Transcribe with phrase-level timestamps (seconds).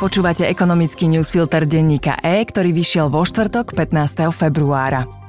[0.00, 4.32] Počúvate ekonomický newsfilter denníka E, ktorý vyšiel vo štvrtok 15.
[4.32, 5.19] februára.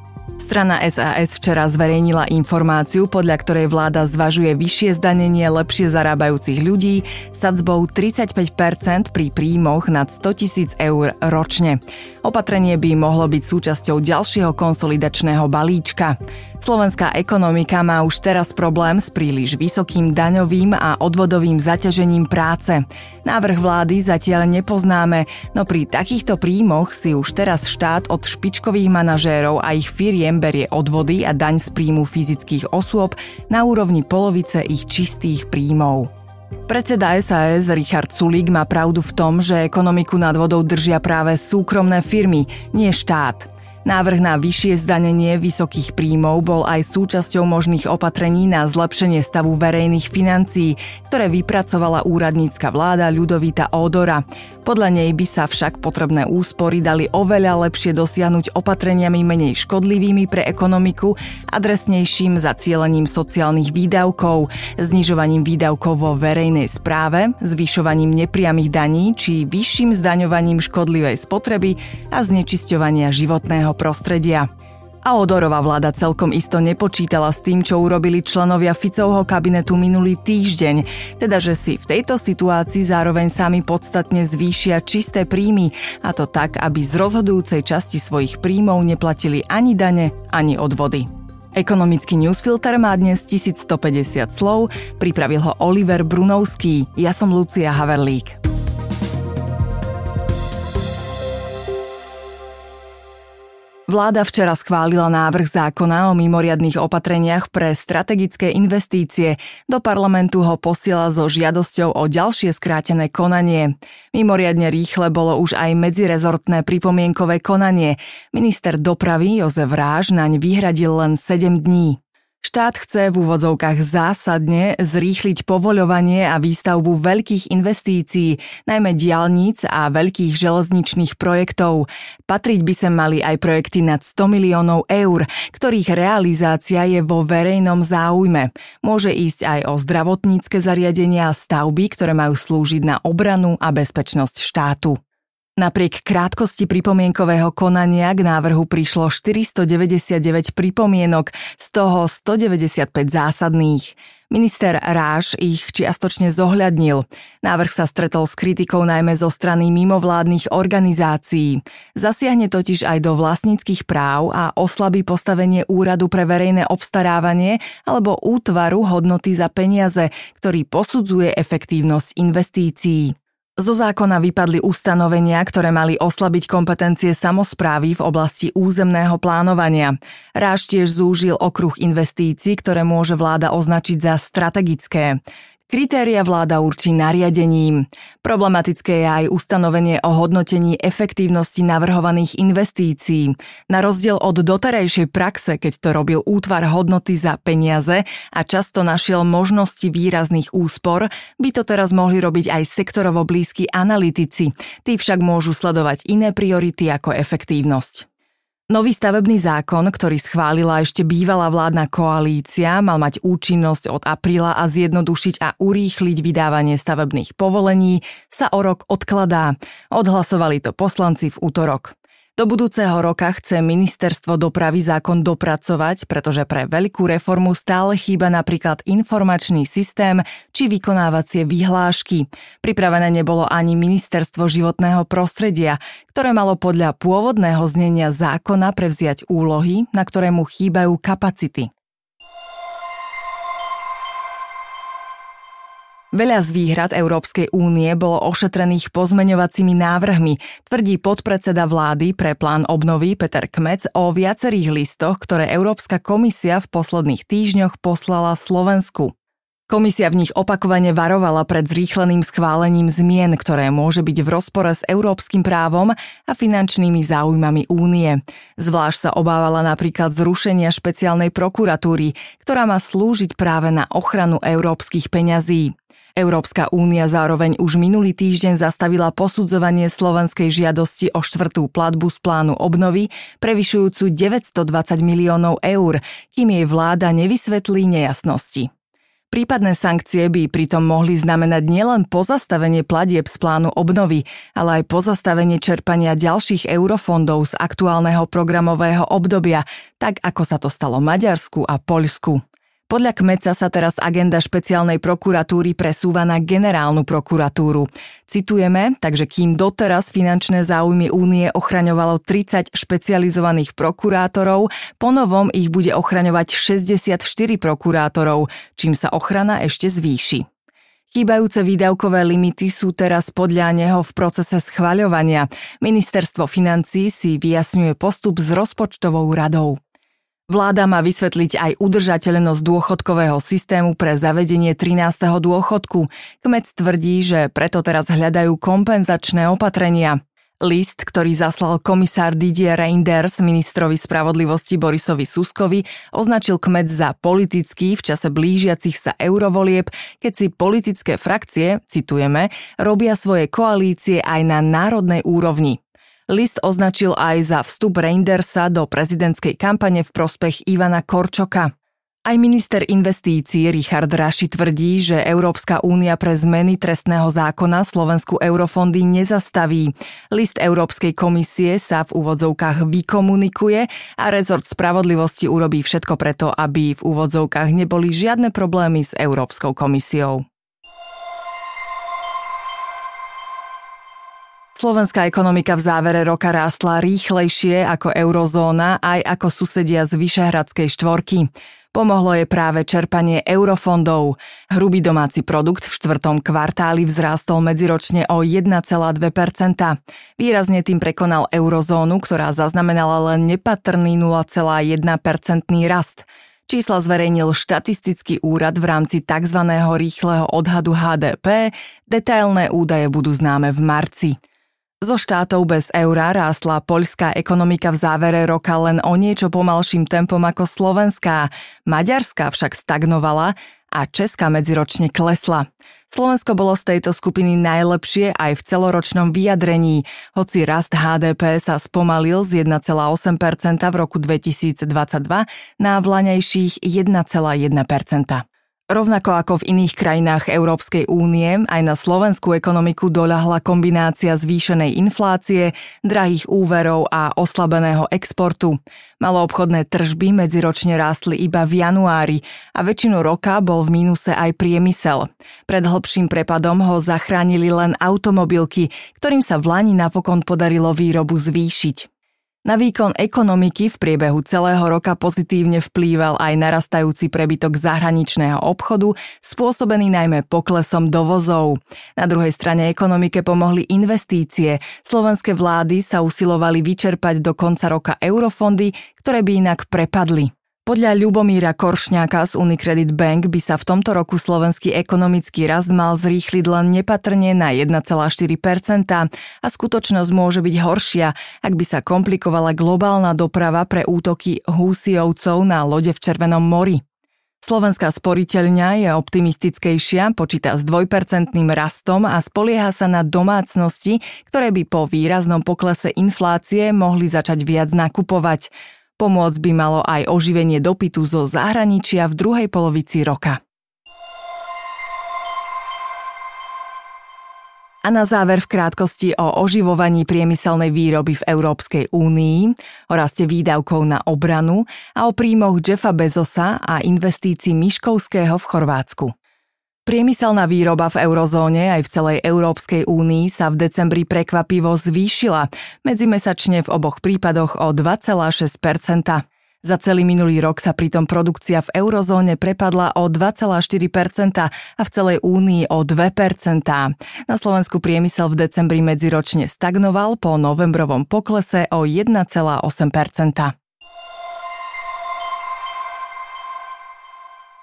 [0.52, 7.88] Strana SAS včera zverejnila informáciu, podľa ktorej vláda zvažuje vyššie zdanenie lepšie zarábajúcich ľudí sadzbou
[7.88, 11.80] 35% pri príjmoch nad 100 tisíc eur ročne.
[12.28, 16.20] Opatrenie by mohlo byť súčasťou ďalšieho konsolidačného balíčka.
[16.60, 22.84] Slovenská ekonomika má už teraz problém s príliš vysokým daňovým a odvodovým zaťažením práce.
[23.24, 25.26] Návrh vlády zatiaľ nepoznáme,
[25.56, 30.66] no pri takýchto príjmoch si už teraz štát od špičkových manažérov a ich firiem berie
[30.74, 33.14] odvody a daň z príjmu fyzických osôb
[33.54, 36.10] na úrovni polovice ich čistých príjmov.
[36.66, 42.02] Predseda SAS Richard Sulík má pravdu v tom, že ekonomiku nad vodou držia práve súkromné
[42.02, 43.51] firmy, nie štát.
[43.82, 50.06] Návrh na vyššie zdanenie vysokých príjmov bol aj súčasťou možných opatrení na zlepšenie stavu verejných
[50.06, 50.78] financií,
[51.10, 54.22] ktoré vypracovala úradnícka vláda Ľudovita Ódora.
[54.62, 60.46] Podľa nej by sa však potrebné úspory dali oveľa lepšie dosiahnuť opatreniami menej škodlivými pre
[60.46, 61.18] ekonomiku,
[61.50, 70.62] adresnejším zacielením sociálnych výdavkov, znižovaním výdavkov vo verejnej správe, zvyšovaním nepriamých daní či vyšším zdaňovaním
[70.62, 71.82] škodlivej spotreby
[72.14, 74.50] a znečisťovania životného životného prostredia.
[75.02, 80.86] A Odorová vláda celkom isto nepočítala s tým, čo urobili členovia Ficovho kabinetu minulý týždeň,
[81.18, 85.74] teda že si v tejto situácii zároveň sami podstatne zvýšia čisté príjmy,
[86.06, 91.10] a to tak, aby z rozhodujúcej časti svojich príjmov neplatili ani dane, ani odvody.
[91.58, 94.70] Ekonomický newsfilter má dnes 1150 slov,
[95.02, 98.51] pripravil ho Oliver Brunovský, ja som Lucia Haverlík.
[103.92, 109.36] Vláda včera schválila návrh zákona o mimoriadných opatreniach pre strategické investície.
[109.68, 113.76] Do parlamentu ho posiela so žiadosťou o ďalšie skrátené konanie.
[114.16, 118.00] Mimoriadne rýchle bolo už aj medzirezortné pripomienkové konanie.
[118.32, 122.00] Minister dopravy Jozef Ráž naň vyhradil len 7 dní.
[122.42, 130.34] Štát chce v úvodzovkách zásadne zrýchliť povoľovanie a výstavbu veľkých investícií, najmä diálnic a veľkých
[130.34, 131.86] železničných projektov.
[132.26, 137.86] Patriť by sa mali aj projekty nad 100 miliónov eur, ktorých realizácia je vo verejnom
[137.86, 138.50] záujme.
[138.82, 144.42] Môže ísť aj o zdravotnícke zariadenia a stavby, ktoré majú slúžiť na obranu a bezpečnosť
[144.42, 144.98] štátu.
[145.60, 151.28] Napriek krátkosti pripomienkového konania k návrhu prišlo 499 pripomienok,
[151.60, 153.84] z toho 195 zásadných.
[154.32, 157.04] Minister Ráš ich čiastočne zohľadnil.
[157.44, 161.60] Návrh sa stretol s kritikou najmä zo strany mimovládnych organizácií.
[162.00, 168.88] Zasiahne totiž aj do vlastníckých práv a oslabí postavenie úradu pre verejné obstarávanie alebo útvaru
[168.88, 173.21] hodnoty za peniaze, ktorý posudzuje efektívnosť investícií.
[173.60, 180.00] Zo zákona vypadli ustanovenia, ktoré mali oslabiť kompetencie samozprávy v oblasti územného plánovania.
[180.32, 185.20] Ráž tiež zúžil okruh investícií, ktoré môže vláda označiť za strategické.
[185.72, 187.88] Kritéria vláda určí nariadením.
[188.20, 193.32] Problematické je aj ustanovenie o hodnotení efektívnosti navrhovaných investícií.
[193.72, 198.04] Na rozdiel od doterajšej praxe, keď to robil útvar hodnoty za peniaze
[198.36, 201.08] a často našiel možnosti výrazných úspor,
[201.40, 204.52] by to teraz mohli robiť aj sektorovo blízki analytici.
[204.84, 208.11] Tí však môžu sledovať iné priority ako efektívnosť.
[208.72, 214.64] Nový stavebný zákon, ktorý schválila ešte bývalá vládna koalícia, mal mať účinnosť od apríla a
[214.72, 218.00] zjednodušiť a urýchliť vydávanie stavebných povolení,
[218.32, 219.60] sa o rok odkladá.
[219.92, 222.00] Odhlasovali to poslanci v útorok.
[222.40, 228.80] Do budúceho roka chce ministerstvo dopravy zákon dopracovať, pretože pre veľkú reformu stále chýba napríklad
[228.88, 230.24] informačný systém
[230.56, 232.32] či vykonávacie vyhlášky.
[232.64, 235.76] Pripravené nebolo ani ministerstvo životného prostredia,
[236.16, 241.76] ktoré malo podľa pôvodného znenia zákona prevziať úlohy, na ktoré mu chýbajú kapacity.
[246.12, 250.36] Veľa z výhrad Európskej únie bolo ošetrených pozmeňovacími návrhmi,
[250.68, 256.68] tvrdí podpredseda vlády pre plán obnovy Peter Kmec o viacerých listoch, ktoré Európska komisia v
[256.68, 259.16] posledných týždňoch poslala Slovensku.
[259.72, 264.84] Komisia v nich opakovane varovala pred zrýchleným schválením zmien, ktoré môže byť v rozpore s
[264.84, 268.20] európskym právom a finančnými záujmami únie.
[268.60, 275.72] Zvlášť sa obávala napríklad zrušenia špeciálnej prokuratúry, ktorá má slúžiť práve na ochranu európskych peňazí.
[276.14, 282.54] Európska únia zároveň už minulý týždeň zastavila posudzovanie slovenskej žiadosti o štvrtú platbu z plánu
[282.56, 283.08] obnovy,
[283.40, 286.04] prevyšujúcu 920 miliónov eur,
[286.36, 288.70] kým jej vláda nevysvetlí nejasnosti.
[289.32, 295.56] Prípadné sankcie by pritom mohli znamenať nielen pozastavenie platieb z plánu obnovy, ale aj pozastavenie
[295.56, 299.64] čerpania ďalších eurofondov z aktuálneho programového obdobia,
[300.04, 302.51] tak ako sa to stalo Maďarsku a Poľsku.
[302.92, 307.88] Podľa Kmeca sa teraz agenda špeciálnej prokuratúry presúva na generálnu prokuratúru.
[308.28, 316.52] Citujeme, takže kým doteraz finančné záujmy únie ochraňovalo 30 špecializovaných prokurátorov, ponovom ich bude ochraňovať
[316.52, 317.24] 64
[317.56, 320.44] prokurátorov, čím sa ochrana ešte zvýši.
[321.16, 325.48] Chýbajúce výdavkové limity sú teraz podľa neho v procese schvaľovania.
[325.80, 329.80] Ministerstvo financí si vyjasňuje postup s rozpočtovou radou.
[330.52, 335.40] Vláda má vysvetliť aj udržateľnosť dôchodkového systému pre zavedenie 13.
[335.40, 336.12] dôchodku.
[336.44, 340.20] Kmec tvrdí, že preto teraz hľadajú kompenzačné opatrenia.
[340.60, 348.12] List, ktorý zaslal komisár Didier Reinders ministrovi spravodlivosti Borisovi Suskovi, označil kmet za politický v
[348.12, 349.88] čase blížiacich sa eurovolieb,
[350.20, 355.80] keď si politické frakcie, citujeme, robia svoje koalície aj na národnej úrovni.
[356.32, 361.76] List označil aj za vstup Reindersa do prezidentskej kampane v prospech Ivana Korčoka.
[362.22, 369.04] Aj minister investícií Richard Raši tvrdí, že Európska únia pre zmeny trestného zákona Slovensku eurofondy
[369.04, 369.92] nezastaví.
[370.32, 377.02] List Európskej komisie sa v úvodzovkách vykomunikuje a rezort spravodlivosti urobí všetko preto, aby v
[377.02, 380.51] úvodzovkách neboli žiadne problémy s Európskou komisiou.
[384.82, 391.54] Slovenská ekonomika v závere roka rástla rýchlejšie ako eurozóna aj ako susedia z Vyšehradskej štvorky.
[391.94, 394.42] Pomohlo je práve čerpanie eurofondov.
[394.74, 399.22] Hrubý domáci produkt v štvrtom kvartáli vzrástol medziročne o 1,2%.
[400.42, 404.98] Výrazne tým prekonal eurozónu, ktorá zaznamenala len nepatrný 0,1%
[405.86, 406.26] rast.
[406.66, 409.62] Čísla zverejnil štatistický úrad v rámci tzv.
[409.94, 411.70] rýchleho odhadu HDP,
[412.10, 414.32] detailné údaje budú známe v marci.
[415.02, 420.38] Zo štátov bez eura rástla poľská ekonomika v závere roka len o niečo pomalším tempom
[420.46, 421.50] ako slovenská.
[421.90, 423.58] Maďarská však stagnovala
[423.90, 425.74] a Česká medziročne klesla.
[426.14, 430.06] Slovensko bolo z tejto skupiny najlepšie aj v celoročnom vyjadrení,
[430.38, 434.86] hoci rast HDP sa spomalil z 1,8% v roku 2022
[435.82, 438.51] na vlaňajších 1,1%.
[438.92, 445.72] Rovnako ako v iných krajinách Európskej únie, aj na slovenskú ekonomiku doľahla kombinácia zvýšenej inflácie,
[446.04, 448.84] drahých úverov a oslabeného exportu.
[449.24, 452.38] Maloobchodné tržby medziročne rástli iba v januári
[452.76, 455.32] a väčšinu roka bol v mínuse aj priemysel.
[455.72, 458.92] Pred hlbším prepadom ho zachránili len automobilky,
[459.24, 462.11] ktorým sa v Lani napokon podarilo výrobu zvýšiť.
[462.62, 470.14] Na výkon ekonomiky v priebehu celého roka pozitívne vplýval aj narastajúci prebytok zahraničného obchodu, spôsobený
[470.14, 471.82] najmä poklesom dovozov.
[472.14, 474.78] Na druhej strane ekonomike pomohli investície.
[475.02, 480.61] Slovenské vlády sa usilovali vyčerpať do konca roka eurofondy, ktoré by inak prepadli.
[480.92, 486.20] Podľa Ľubomíra Koršňáka z Unicredit Bank by sa v tomto roku slovenský ekonomický rast mal
[486.20, 488.12] zrýchliť len nepatrne na 1,4%
[489.32, 491.32] a skutočnosť môže byť horšia,
[491.64, 497.00] ak by sa komplikovala globálna doprava pre útoky húsiovcov na lode v Červenom mori.
[497.64, 504.20] Slovenská sporiteľňa je optimistickejšia, počíta s dvojpercentným rastom a spolieha sa na domácnosti,
[504.52, 508.76] ktoré by po výraznom poklese inflácie mohli začať viac nakupovať.
[509.22, 513.62] Pomôcť by malo aj oživenie dopytu zo zahraničia v druhej polovici roka.
[518.02, 522.74] A na záver v krátkosti o oživovaní priemyselnej výroby v Európskej únii,
[523.08, 529.41] o raste výdavkov na obranu a o príjmoch Jeffa Bezosa a investícii Miškovského v Chorvátsku.
[530.02, 535.70] Priemyselná výroba v eurozóne aj v celej Európskej únii sa v decembri prekvapivo zvýšila,
[536.02, 539.46] medzimesačne v oboch prípadoch o 2,6%
[539.82, 545.42] za celý minulý rok sa pritom produkcia v eurozóne prepadla o 2,4% a v celej
[545.42, 546.86] únii o 2%.
[547.50, 553.82] Na Slovensku priemysel v decembri medziročne stagnoval po novembrovom poklese o 1,8%.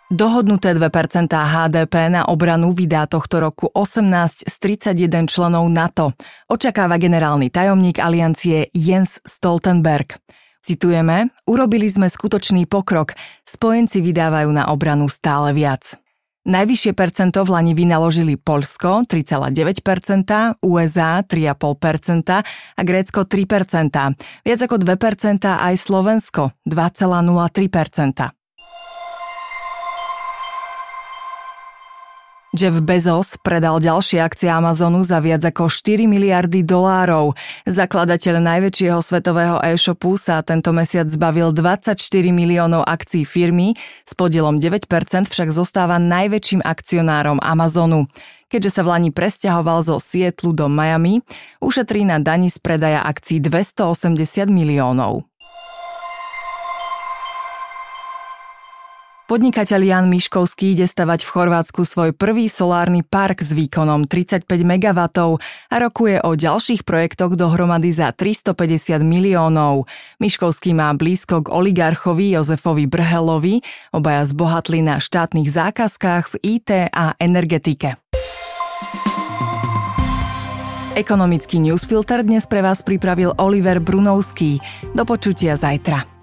[0.08, 6.16] Dohodnuté 2% HDP na obranu vydá tohto roku 18 z 31 členov NATO,
[6.48, 10.16] očakáva generálny tajomník aliancie Jens Stoltenberg.
[10.64, 13.12] Citujeme, urobili sme skutočný pokrok,
[13.44, 16.00] spojenci vydávajú na obranu stále viac.
[16.48, 23.92] Najvyššie percento v Lani vynaložili Polsko 3,9%, USA 3,5% a Grécko 3%,
[24.40, 28.37] viac ako 2% aj Slovensko 2,03%.
[32.56, 37.36] Jeff Bezos predal ďalšie akcie Amazonu za viac ako 4 miliardy dolárov.
[37.68, 42.00] Zakladateľ najväčšieho svetového e-shopu sa tento mesiac zbavil 24
[42.32, 43.76] miliónov akcií firmy,
[44.08, 44.88] s podielom 9%
[45.28, 48.08] však zostáva najväčším akcionárom Amazonu.
[48.48, 51.20] Keďže sa v Lani presťahoval zo Sietlu do Miami,
[51.60, 55.27] ušetrí na daní z predaja akcií 280 miliónov.
[59.28, 65.00] Podnikateľ Jan Miškovský ide stavať v Chorvátsku svoj prvý solárny park s výkonom 35 MW
[65.68, 69.84] a rokuje o ďalších projektoch dohromady za 350 miliónov.
[70.16, 73.60] Miškovský má blízko k oligarchovi Jozefovi Brhelovi,
[73.92, 78.00] obaja zbohatli na štátnych zákazkách v IT a energetike.
[80.96, 84.56] Ekonomický newsfilter dnes pre vás pripravil Oliver Brunovský.
[84.96, 86.17] Do počutia zajtra.